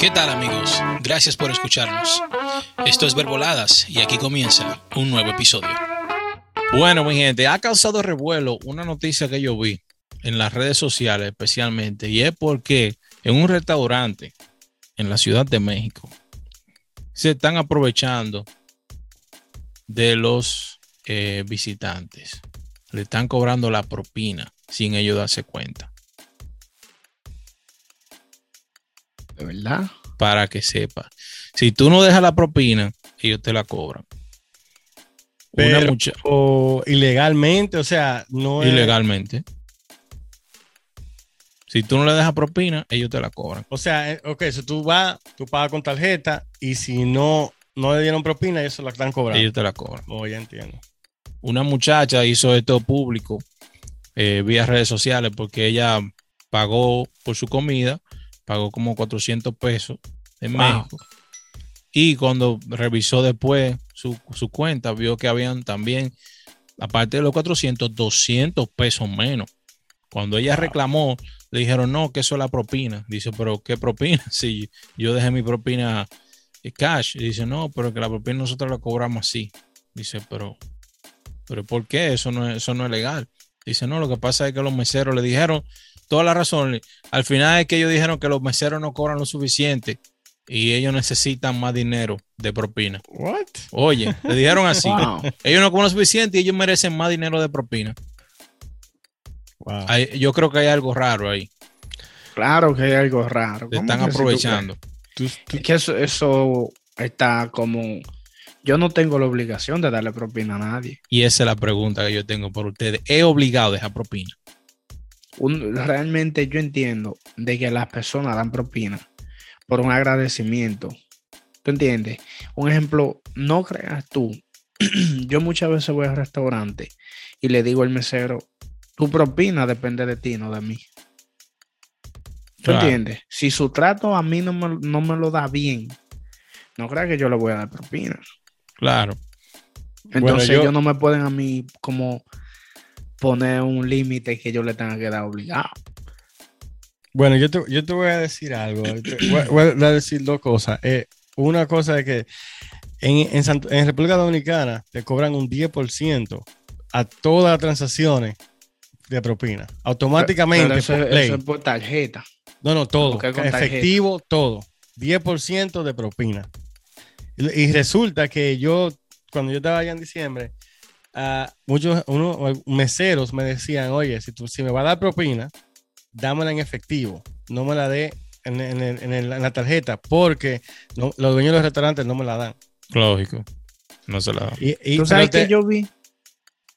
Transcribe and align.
¿Qué 0.00 0.10
tal 0.10 0.30
amigos? 0.30 0.80
Gracias 1.02 1.36
por 1.36 1.50
escucharnos. 1.50 2.22
Esto 2.86 3.06
es 3.06 3.14
Verboladas 3.14 3.86
y 3.86 4.00
aquí 4.00 4.16
comienza 4.16 4.82
un 4.96 5.10
nuevo 5.10 5.28
episodio. 5.28 5.68
Bueno, 6.72 7.04
mi 7.04 7.16
gente, 7.16 7.46
ha 7.46 7.58
causado 7.58 8.00
revuelo 8.00 8.58
una 8.64 8.82
noticia 8.84 9.28
que 9.28 9.42
yo 9.42 9.58
vi 9.58 9.82
en 10.22 10.38
las 10.38 10.54
redes 10.54 10.78
sociales 10.78 11.28
especialmente 11.28 12.08
y 12.08 12.22
es 12.22 12.34
porque 12.34 12.94
en 13.24 13.36
un 13.36 13.48
restaurante 13.48 14.32
en 14.96 15.10
la 15.10 15.18
Ciudad 15.18 15.44
de 15.44 15.60
México 15.60 16.08
se 17.12 17.32
están 17.32 17.58
aprovechando 17.58 18.46
de 19.86 20.16
los 20.16 20.80
eh, 21.04 21.44
visitantes. 21.46 22.40
Le 22.90 23.02
están 23.02 23.28
cobrando 23.28 23.70
la 23.70 23.82
propina 23.82 24.50
sin 24.66 24.94
ellos 24.94 25.18
darse 25.18 25.44
cuenta. 25.44 25.89
¿De 29.40 29.46
verdad? 29.46 29.90
Para 30.16 30.46
que 30.46 30.62
sepa. 30.62 31.08
Si 31.54 31.72
tú 31.72 31.90
no 31.90 32.02
dejas 32.02 32.22
la 32.22 32.34
propina, 32.34 32.92
ellos 33.18 33.42
te 33.42 33.52
la 33.52 33.64
cobran. 33.64 34.04
Pero, 35.52 35.96
o 36.24 36.82
ilegalmente, 36.86 37.76
o 37.76 37.84
sea, 37.84 38.24
no 38.28 38.62
Ilegalmente. 38.62 39.42
Si 41.66 41.82
tú 41.82 41.98
no 41.98 42.04
le 42.04 42.12
dejas 42.12 42.32
propina, 42.32 42.86
ellos 42.90 43.10
te 43.10 43.20
la 43.20 43.30
cobran. 43.30 43.64
O 43.68 43.78
sea, 43.78 44.12
eh, 44.12 44.20
ok, 44.24 44.44
si 44.50 44.62
tú 44.64 44.82
vas, 44.82 45.18
tú 45.36 45.46
pagas 45.46 45.70
con 45.70 45.82
tarjeta 45.82 46.44
y 46.58 46.74
si 46.74 47.04
no, 47.04 47.52
no 47.76 47.94
le 47.94 48.02
dieron 48.02 48.22
propina, 48.22 48.60
ellos 48.60 48.74
se 48.74 48.82
la 48.82 48.90
están 48.90 49.12
cobrando. 49.12 49.40
Ellos 49.40 49.52
te 49.52 49.62
la 49.62 49.72
cobran. 49.72 50.04
Oh, 50.08 50.26
ya 50.26 50.36
entiendo. 50.36 50.78
Una 51.40 51.62
muchacha 51.62 52.24
hizo 52.24 52.54
esto 52.54 52.80
público 52.80 53.38
eh, 54.16 54.42
vía 54.44 54.66
redes 54.66 54.88
sociales 54.88 55.32
porque 55.36 55.66
ella 55.66 56.00
pagó 56.50 57.08
por 57.24 57.36
su 57.36 57.46
comida, 57.46 58.00
pagó 58.50 58.72
como 58.72 58.96
400 58.96 59.54
pesos 59.54 59.98
en 60.40 60.54
Wow. 60.54 60.60
México. 60.60 60.98
Y 61.92 62.16
cuando 62.16 62.58
revisó 62.66 63.22
después 63.22 63.76
su, 63.94 64.18
su 64.34 64.48
cuenta, 64.48 64.90
vio 64.90 65.16
que 65.16 65.28
habían 65.28 65.62
también, 65.62 66.12
aparte 66.80 67.18
de 67.18 67.22
los 67.22 67.32
400, 67.32 67.94
200 67.94 68.68
pesos 68.74 69.08
menos. 69.08 69.48
Cuando 70.10 70.36
ella 70.36 70.56
reclamó, 70.56 71.16
le 71.52 71.60
dijeron, 71.60 71.92
no, 71.92 72.10
que 72.10 72.18
eso 72.18 72.34
es 72.34 72.40
la 72.40 72.48
propina. 72.48 73.04
Dice, 73.06 73.30
pero 73.30 73.62
¿qué 73.62 73.76
propina? 73.76 74.20
Si 74.32 74.68
yo 74.96 75.14
dejé 75.14 75.30
mi 75.30 75.44
propina 75.44 76.08
cash. 76.74 77.16
Dice, 77.16 77.46
no, 77.46 77.70
pero 77.70 77.94
que 77.94 78.00
la 78.00 78.08
propina 78.08 78.38
nosotros 78.38 78.68
la 78.68 78.78
cobramos 78.78 79.28
así. 79.28 79.52
Dice, 79.94 80.20
pero, 80.28 80.56
pero 81.46 81.64
¿por 81.64 81.86
qué? 81.86 82.14
Eso 82.14 82.32
no 82.32 82.50
es, 82.50 82.56
eso 82.56 82.74
no 82.74 82.84
es 82.84 82.90
legal. 82.90 83.28
Dice, 83.64 83.86
no, 83.86 84.00
lo 84.00 84.08
que 84.08 84.16
pasa 84.16 84.48
es 84.48 84.54
que 84.54 84.60
los 84.60 84.72
meseros 84.74 85.14
le 85.14 85.22
dijeron 85.22 85.62
toda 86.10 86.24
la 86.24 86.34
razón. 86.34 86.80
Al 87.12 87.24
final 87.24 87.60
es 87.60 87.66
que 87.66 87.76
ellos 87.76 87.90
dijeron 87.92 88.18
que 88.18 88.28
los 88.28 88.42
meseros 88.42 88.80
no 88.80 88.92
cobran 88.92 89.16
lo 89.18 89.26
suficiente 89.26 90.00
y 90.48 90.72
ellos 90.72 90.92
necesitan 90.92 91.58
más 91.60 91.72
dinero 91.72 92.16
de 92.36 92.52
propina. 92.52 93.00
What? 93.08 93.46
Oye, 93.70 94.12
le 94.24 94.34
dijeron 94.34 94.66
así. 94.66 94.88
Wow. 94.90 95.22
Ellos 95.44 95.60
no 95.60 95.70
cobran 95.70 95.84
lo 95.84 95.90
suficiente 95.90 96.38
y 96.38 96.40
ellos 96.40 96.56
merecen 96.56 96.96
más 96.96 97.10
dinero 97.10 97.40
de 97.40 97.48
propina. 97.48 97.94
Wow. 99.60 99.84
Hay- 99.88 100.18
yo 100.18 100.32
creo 100.32 100.50
que 100.50 100.58
hay 100.58 100.66
algo 100.66 100.92
raro 100.94 101.30
ahí. 101.30 101.48
Claro 102.34 102.74
que 102.74 102.82
hay 102.82 102.92
algo 102.94 103.28
raro. 103.28 103.68
Te 103.68 103.76
¿Cómo 103.76 103.88
están 103.92 104.04
que 104.06 104.10
si 104.10 104.16
tú 104.16 104.22
aprovechando. 104.22 104.76
Tú- 105.14 105.24
Es 105.52 105.62
que 105.62 105.74
eso, 105.74 105.96
eso 105.96 106.70
está 106.96 107.50
como. 107.52 108.00
Yo 108.64 108.78
no 108.78 108.90
tengo 108.90 109.18
la 109.20 109.26
obligación 109.26 109.80
de 109.80 109.90
darle 109.92 110.12
propina 110.12 110.56
a 110.56 110.58
nadie. 110.58 111.00
Y 111.08 111.22
esa 111.22 111.44
es 111.44 111.46
la 111.46 111.56
pregunta 111.56 112.04
que 112.06 112.12
yo 112.14 112.26
tengo 112.26 112.50
por 112.50 112.66
ustedes. 112.66 113.00
¿Es 113.06 113.22
obligado 113.22 113.70
dejar 113.72 113.92
propina? 113.94 114.30
Un- 115.40 115.74
realmente 115.74 116.46
yo 116.48 116.60
entiendo 116.60 117.18
de 117.36 117.58
que 117.58 117.70
las 117.70 117.86
personas 117.88 118.36
dan 118.36 118.52
propina 118.52 119.00
por 119.66 119.80
un 119.80 119.90
agradecimiento. 119.90 120.88
¿Tú 121.62 121.70
entiendes? 121.70 122.18
Un 122.54 122.70
ejemplo, 122.70 123.20
no 123.34 123.64
creas 123.64 124.06
tú. 124.08 124.30
yo 125.26 125.40
muchas 125.40 125.70
veces 125.70 125.94
voy 125.94 126.06
al 126.06 126.16
restaurante 126.16 126.88
y 127.40 127.48
le 127.48 127.62
digo 127.62 127.82
al 127.82 127.90
mesero, 127.90 128.38
tu 128.96 129.10
propina 129.10 129.66
depende 129.66 130.04
de 130.06 130.16
ti, 130.16 130.36
no 130.36 130.50
de 130.54 130.60
mí. 130.60 130.78
¿Tú 132.56 132.64
Claro. 132.64 132.80
entiendes? 132.82 133.20
Si 133.28 133.50
su 133.50 133.70
trato 133.70 134.14
a 134.14 134.22
mí 134.22 134.42
no 134.42 134.52
me, 134.52 134.76
no 134.86 135.00
me 135.00 135.16
lo 135.16 135.30
da 135.30 135.46
bien, 135.48 135.88
no 136.76 136.88
creas 136.88 137.08
que 137.08 137.16
yo 137.16 137.28
le 137.30 137.36
voy 137.36 137.52
a 137.52 137.56
dar 137.56 137.70
propina. 137.70 138.20
Claro. 138.74 139.14
Entonces 140.10 140.48
yo- 140.48 140.60
ellos 140.60 140.72
no 140.72 140.82
me 140.82 140.94
pueden 140.94 141.22
a 141.22 141.30
mí 141.30 141.66
como 141.80 142.22
poner 143.20 143.62
un 143.62 143.88
límite 143.88 144.38
que 144.40 144.50
yo 144.50 144.62
le 144.62 144.74
tenga 144.74 144.98
que 144.98 145.10
dar 145.10 145.22
obligado. 145.22 145.68
Bueno, 147.12 147.36
yo 147.36 147.50
te, 147.50 147.60
yo 147.68 147.84
te 147.84 147.92
voy 147.92 148.08
a 148.08 148.18
decir 148.18 148.54
algo. 148.54 148.82
Voy, 148.82 149.40
a- 149.40 149.74
voy 149.74 149.84
a 149.84 149.90
decir 149.90 150.24
dos 150.24 150.40
cosas. 150.40 150.78
Eh, 150.82 151.06
una 151.36 151.66
cosa 151.66 151.98
es 151.98 152.04
que 152.04 152.26
en, 153.00 153.28
en, 153.32 153.86
República 153.86 154.16
Dominicana 154.16 154.84
te 154.90 155.02
cobran 155.02 155.34
un 155.34 155.48
10% 155.48 156.42
a 156.92 157.04
todas 157.04 157.52
las 157.52 157.58
transacciones 157.58 158.36
de 159.08 159.22
propina. 159.22 159.66
Automáticamente. 159.82 160.68
Pero 160.68 160.78
eso, 160.78 160.92
por 160.92 161.02
eso 161.02 161.14
ley. 161.14 161.30
es 161.30 161.44
por 161.44 161.60
tarjeta. 161.60 162.24
No, 162.62 162.74
no, 162.74 162.86
todo. 162.86 163.20
Efectivo, 163.22 164.20
todo. 164.20 164.60
10% 164.96 165.82
de 165.82 165.94
propina. 165.94 166.48
Y, 167.36 167.48
y 167.62 167.72
resulta 167.72 168.28
que 168.28 168.58
yo, 168.58 168.90
cuando 169.32 169.50
yo 169.50 169.58
estaba 169.58 169.78
allá 169.78 169.92
en 169.92 170.00
diciembre, 170.00 170.52
muchos 171.66 172.04
uno- 172.06 172.52
meseros 172.66 173.32
me 173.32 173.44
decían, 173.44 173.90
oye, 173.90 174.20
si, 174.20 174.32
tú, 174.32 174.46
si 174.48 174.62
me 174.62 174.70
va 174.70 174.80
a 174.80 174.84
dar 174.84 174.98
propina, 174.98 175.48
dámela 176.12 176.50
en 176.52 176.58
efectivo, 176.58 177.22
no 177.48 177.64
me 177.64 177.74
la 177.74 177.88
dé 177.88 178.12
en, 178.44 178.60
en 178.60 178.80
el- 178.82 179.02
en 179.02 179.12
el- 179.12 179.32
en 179.32 179.42
la 179.42 179.52
tarjeta, 179.52 179.96
porque 179.96 180.62
no- 180.96 181.12
los 181.16 181.32
dueños 181.32 181.52
de 181.52 181.58
los 181.58 181.62
restaurantes 181.64 182.06
no 182.06 182.14
me 182.14 182.24
la 182.24 182.36
dan. 182.36 182.54
Lógico. 182.90 183.44
No 184.06 184.20
se 184.20 184.32
la 184.32 184.40
da. 184.46 184.52
Y, 184.60 184.76
y- 184.84 184.96
¿Tú 184.98 185.06
sabes 185.06 185.28
pero, 185.30 185.42
que 185.42 185.46
te- 185.46 185.50
yo 185.50 185.64
vi? 185.64 185.86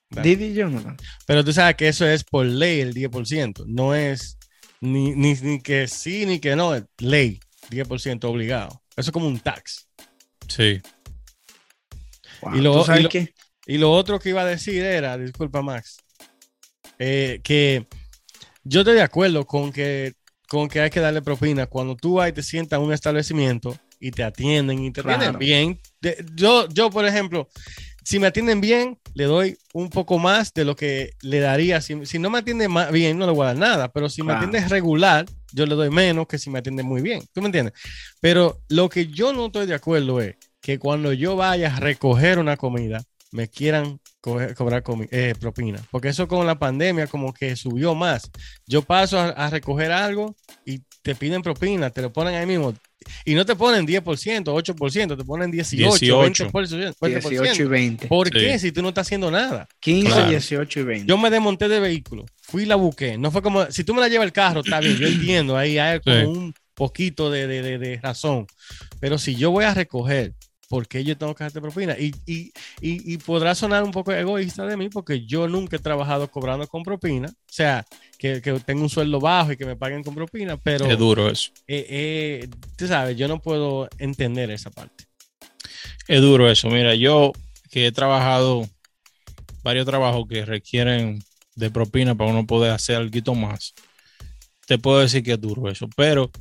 Dale. 0.10 0.30
Didi 0.36 0.54
Jonathan. 0.54 0.96
pero 1.26 1.44
tú 1.44 1.52
sabes 1.54 1.76
que 1.76 1.88
eso 1.88 2.06
es 2.08 2.24
por 2.24 2.46
ley 2.46 2.82
el 2.82 2.94
10%, 2.94 3.64
no 3.66 3.96
es 3.96 4.38
ni, 4.80 5.16
ni, 5.16 5.34
ni 5.34 5.60
que 5.60 5.88
sí 5.88 6.26
ni 6.28 6.40
que 6.40 6.56
no, 6.56 6.76
es 6.76 6.84
ley, 7.00 7.40
10% 7.72 8.30
obligado. 8.30 8.84
Eso 8.96 9.10
es 9.10 9.12
como 9.12 9.26
un 9.28 9.40
tax. 9.40 9.88
Sí. 10.48 10.82
Wow, 12.42 12.56
Y 12.56 12.62
lo- 12.62 12.74
¿Tú 12.80 12.84
sabes 12.86 13.00
y 13.00 13.04
lo- 13.04 13.10
qué? 13.10 13.33
Y 13.66 13.78
lo 13.78 13.92
otro 13.92 14.20
que 14.20 14.30
iba 14.30 14.42
a 14.42 14.46
decir 14.46 14.84
era, 14.84 15.18
disculpa 15.18 15.62
Max, 15.62 15.98
eh, 17.00 17.40
que 17.44 17.88
yo 18.64 18.82
estoy 18.82 18.96
de 18.96 19.02
acuerdo 19.02 19.46
con 19.46 19.72
que, 19.72 20.14
con 20.50 20.68
que 20.68 20.82
hay 20.82 20.90
que 20.90 21.00
darle 21.00 21.22
propina 21.22 21.66
cuando 21.66 21.96
tú 21.96 22.16
vas 22.16 22.30
y 22.30 22.34
te 22.34 22.44
sientas 22.44 22.80
en 22.80 22.86
un 22.86 22.94
establecimiento 22.94 23.78
y 24.00 24.12
te 24.12 24.24
atienden 24.24 24.84
y 24.84 24.92
te 24.92 25.00
atienden 25.02 25.30
Claro. 25.30 25.40
bien. 25.40 25.80
De- 26.02 26.26
yo, 26.36 26.68
yo, 26.70 26.90
por 26.90 27.06
ejemplo, 27.06 27.48
si 28.04 28.20
me 28.20 28.28
atienden 28.28 28.60
bien, 28.60 29.00
le 29.14 29.24
doy 29.26 29.58
un 29.74 29.90
poco 29.90 30.20
más 30.20 30.54
de 30.54 30.66
lo 30.66 30.76
que 30.76 31.12
le 31.22 31.40
daría. 31.40 31.80
Si, 31.80 32.06
si 32.06 32.20
no 32.20 32.30
me 32.30 32.40
atiende 32.40 32.68
ma- 32.68 32.92
bien, 32.92 33.18
no 33.18 33.26
le 33.26 33.32
voy 33.32 33.44
a 33.44 33.48
dar 33.48 33.58
nada, 33.58 33.92
pero 33.94 34.10
si 34.10 34.22
Claro. 34.22 34.40
me 34.42 34.46
atiende 34.46 34.68
regular, 34.68 35.26
yo 35.54 35.66
le 35.66 35.76
doy 35.76 35.90
menos 35.90 36.28
que 36.28 36.38
si 36.38 36.50
me 36.50 36.60
atiende 36.60 36.84
muy 36.84 37.02
bien. 37.02 37.24
¿Tú 37.32 37.42
me 37.42 37.46
entiendes? 37.48 37.74
Pero 38.20 38.60
lo 38.68 38.90
que 38.90 39.08
yo 39.08 39.32
no 39.32 39.46
estoy 39.46 39.68
de 39.68 39.76
acuerdo 39.76 40.20
es 40.20 40.36
que 40.60 40.80
cuando 40.80 41.14
yo 41.14 41.36
vaya 41.38 41.76
a 41.76 41.80
recoger 41.80 42.40
una 42.40 42.58
comida, 42.58 43.02
me 43.34 43.48
quieran 43.50 44.00
cobrar 44.22 44.84
eh, 45.12 45.34
propina. 45.40 45.80
Porque 45.92 46.10
eso 46.10 46.28
con 46.28 46.46
la 46.46 46.58
pandemia 46.58 47.08
como 47.08 47.34
que 47.34 47.56
subió 47.56 47.96
más. 47.96 48.30
Yo 48.68 48.84
paso 48.84 49.20
a, 49.20 49.30
a 49.30 49.50
recoger 49.50 49.92
algo 49.92 50.36
y 50.66 50.82
te 51.02 51.16
piden 51.16 51.42
propina, 51.42 51.90
te 51.90 52.02
lo 52.02 52.14
ponen 52.14 52.36
ahí 52.36 52.46
mismo. 52.46 52.74
Y 53.26 53.34
no 53.36 53.46
te 53.46 53.56
ponen 53.56 53.86
10%, 53.86 54.44
8%, 54.46 55.18
te 55.18 55.24
ponen 55.26 55.52
18, 55.52 55.98
18. 56.00 56.50
20%. 56.52 56.96
18 57.22 57.64
y 57.64 57.66
20. 57.66 58.08
¿Por 58.08 58.28
Sí. 58.28 58.34
qué 58.34 58.60
si 58.60 58.72
tú 58.72 58.82
no 58.82 58.90
estás 58.90 59.08
haciendo 59.08 59.30
nada? 59.30 59.68
15, 59.82 60.08
Claro. 60.08 60.30
18 60.30 60.80
y 60.80 60.84
20. 60.84 61.08
Yo 61.08 61.18
me 61.18 61.30
desmonté 61.30 61.68
de 61.68 61.80
vehículo, 61.82 62.26
fui 62.44 62.64
y 62.64 62.66
la 62.66 62.76
busqué. 62.76 63.18
No 63.18 63.30
fue 63.32 63.42
como, 63.42 63.70
si 63.72 63.84
tú 63.84 63.94
me 63.94 64.00
la 64.00 64.08
llevas 64.08 64.26
el 64.26 64.32
carro, 64.32 64.62
está 64.62 64.80
bien, 64.80 64.96
yo 64.96 65.08
entiendo, 65.08 65.58
ahí 65.58 65.78
hay 65.80 66.00
como 66.00 66.16
Sí. 66.16 66.26
un 66.26 66.54
poquito 66.76 67.30
de, 67.30 67.46
de- 67.48 67.62
de- 67.62 67.78
de 67.78 68.00
razón. 68.02 68.48
Pero 69.02 69.18
si 69.18 69.36
yo 69.36 69.52
voy 69.52 69.66
a 69.66 69.74
recoger, 69.74 70.34
¿por 70.74 70.88
qué 70.88 71.04
yo 71.04 71.16
tengo 71.16 71.36
que 71.36 71.44
darte 71.44 71.62
propina? 71.62 71.96
Y, 72.00 72.12
y, 72.26 72.52
y, 72.82 73.14
y 73.14 73.18
podrá 73.20 73.54
sonar 73.54 73.84
un 73.84 73.92
poco 73.92 74.12
egoísta 74.12 74.66
de 74.66 74.76
mí 74.76 74.90
porque 74.90 75.24
yo 75.24 75.48
nunca 75.48 75.76
he 75.78 75.80
trabajado 75.80 76.32
cobrando 76.32 76.68
con 76.68 76.82
propina. 76.82 77.28
O 77.30 77.36
sea, 77.54 77.86
que, 78.18 78.42
que 78.42 78.60
tengo 78.62 78.82
un 78.82 78.90
sueldo 78.90 79.20
bajo 79.20 79.52
y 79.52 79.58
que 79.58 79.66
me 79.68 79.76
paguen 79.76 80.04
con 80.04 80.16
propina, 80.16 80.58
pero 80.58 80.88
Es 80.88 80.98
duro 80.98 81.30
eso. 81.30 81.52
eh, 81.68 81.86
eh, 81.90 82.50
tú 82.76 82.88
sabes, 82.88 83.18
yo 83.18 83.28
no 83.28 83.40
puedo 83.42 83.88
entender 84.00 84.50
esa 84.52 84.72
parte. 84.72 85.06
Es 86.08 86.22
duro 86.22 86.50
eso. 86.50 86.70
Mira, 86.70 86.96
yo 86.96 87.32
que 87.72 87.88
he 87.88 87.92
trabajado 87.92 88.68
varios 89.64 89.86
trabajos 89.86 90.26
que 90.30 90.46
requieren 90.46 91.20
de 91.56 91.72
propina 91.72 92.16
para 92.16 92.32
uno 92.32 92.46
poder 92.46 92.72
hacer 92.72 92.98
algo 92.98 93.36
más, 93.36 93.74
te 94.68 94.78
puedo 94.78 95.00
decir 95.00 95.24
que 95.24 95.34
es 95.34 95.42
duro 95.42 95.70
eso. 95.70 95.88
Pero 95.96 96.32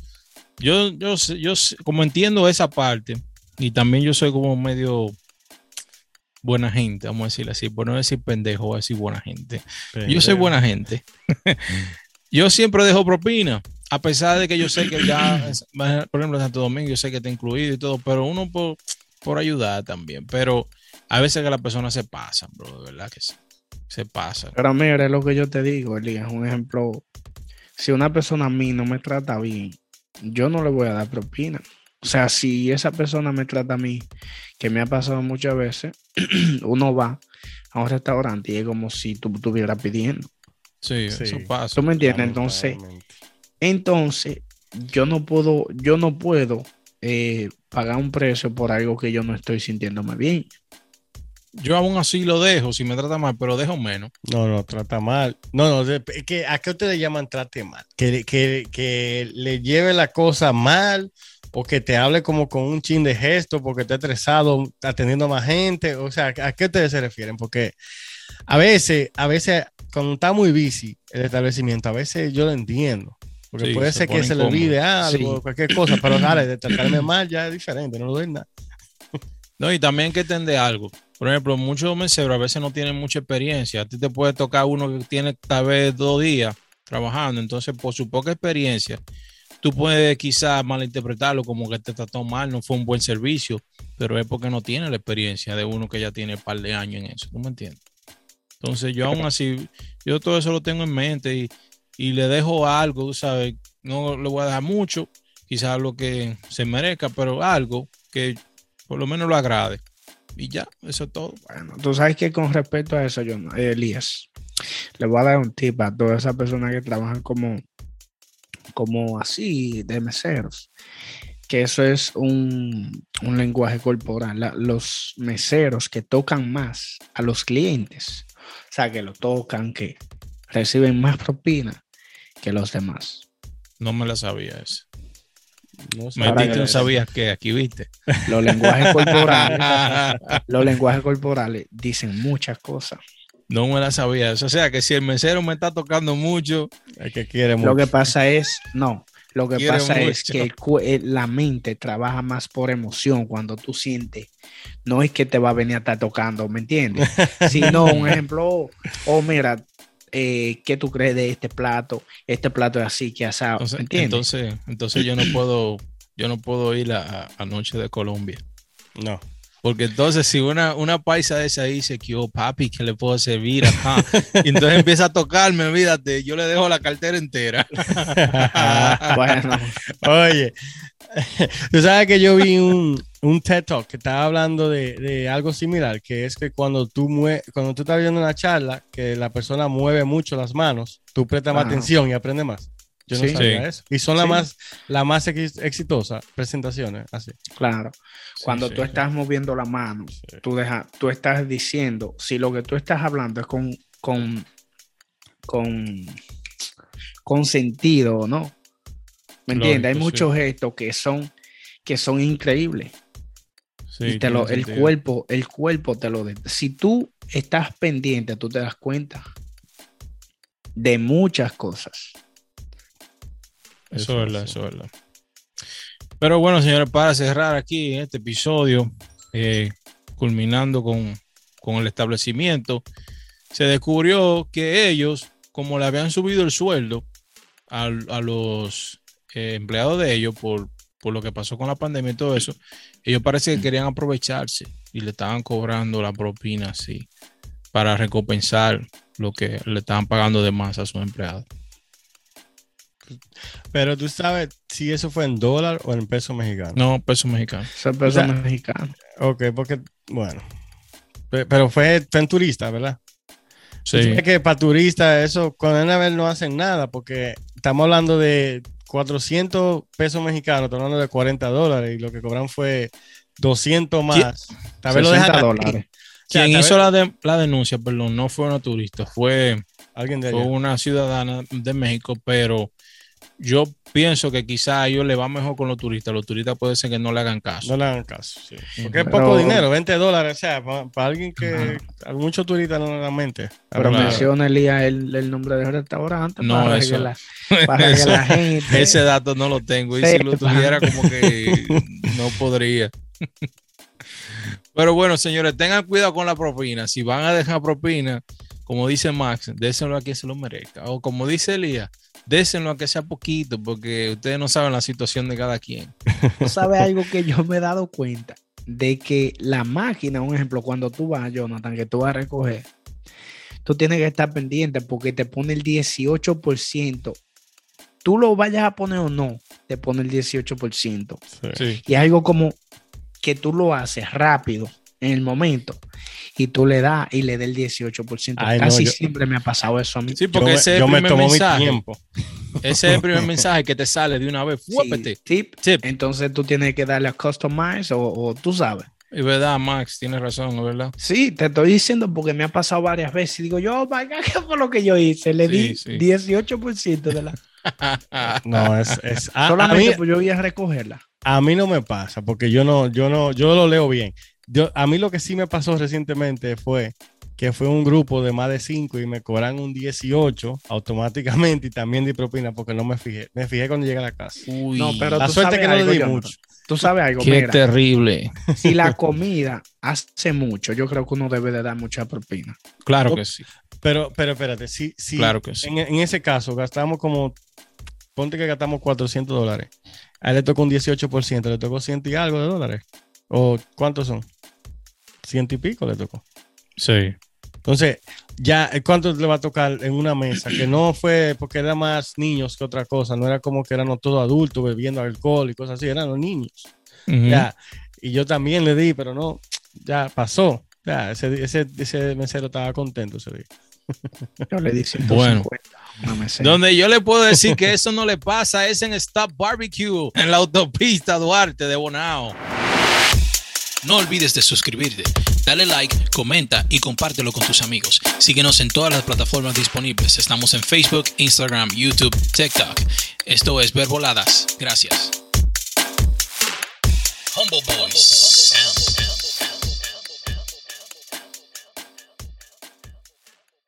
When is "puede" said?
73.74-73.92, 84.10-84.32, 286.56-286.76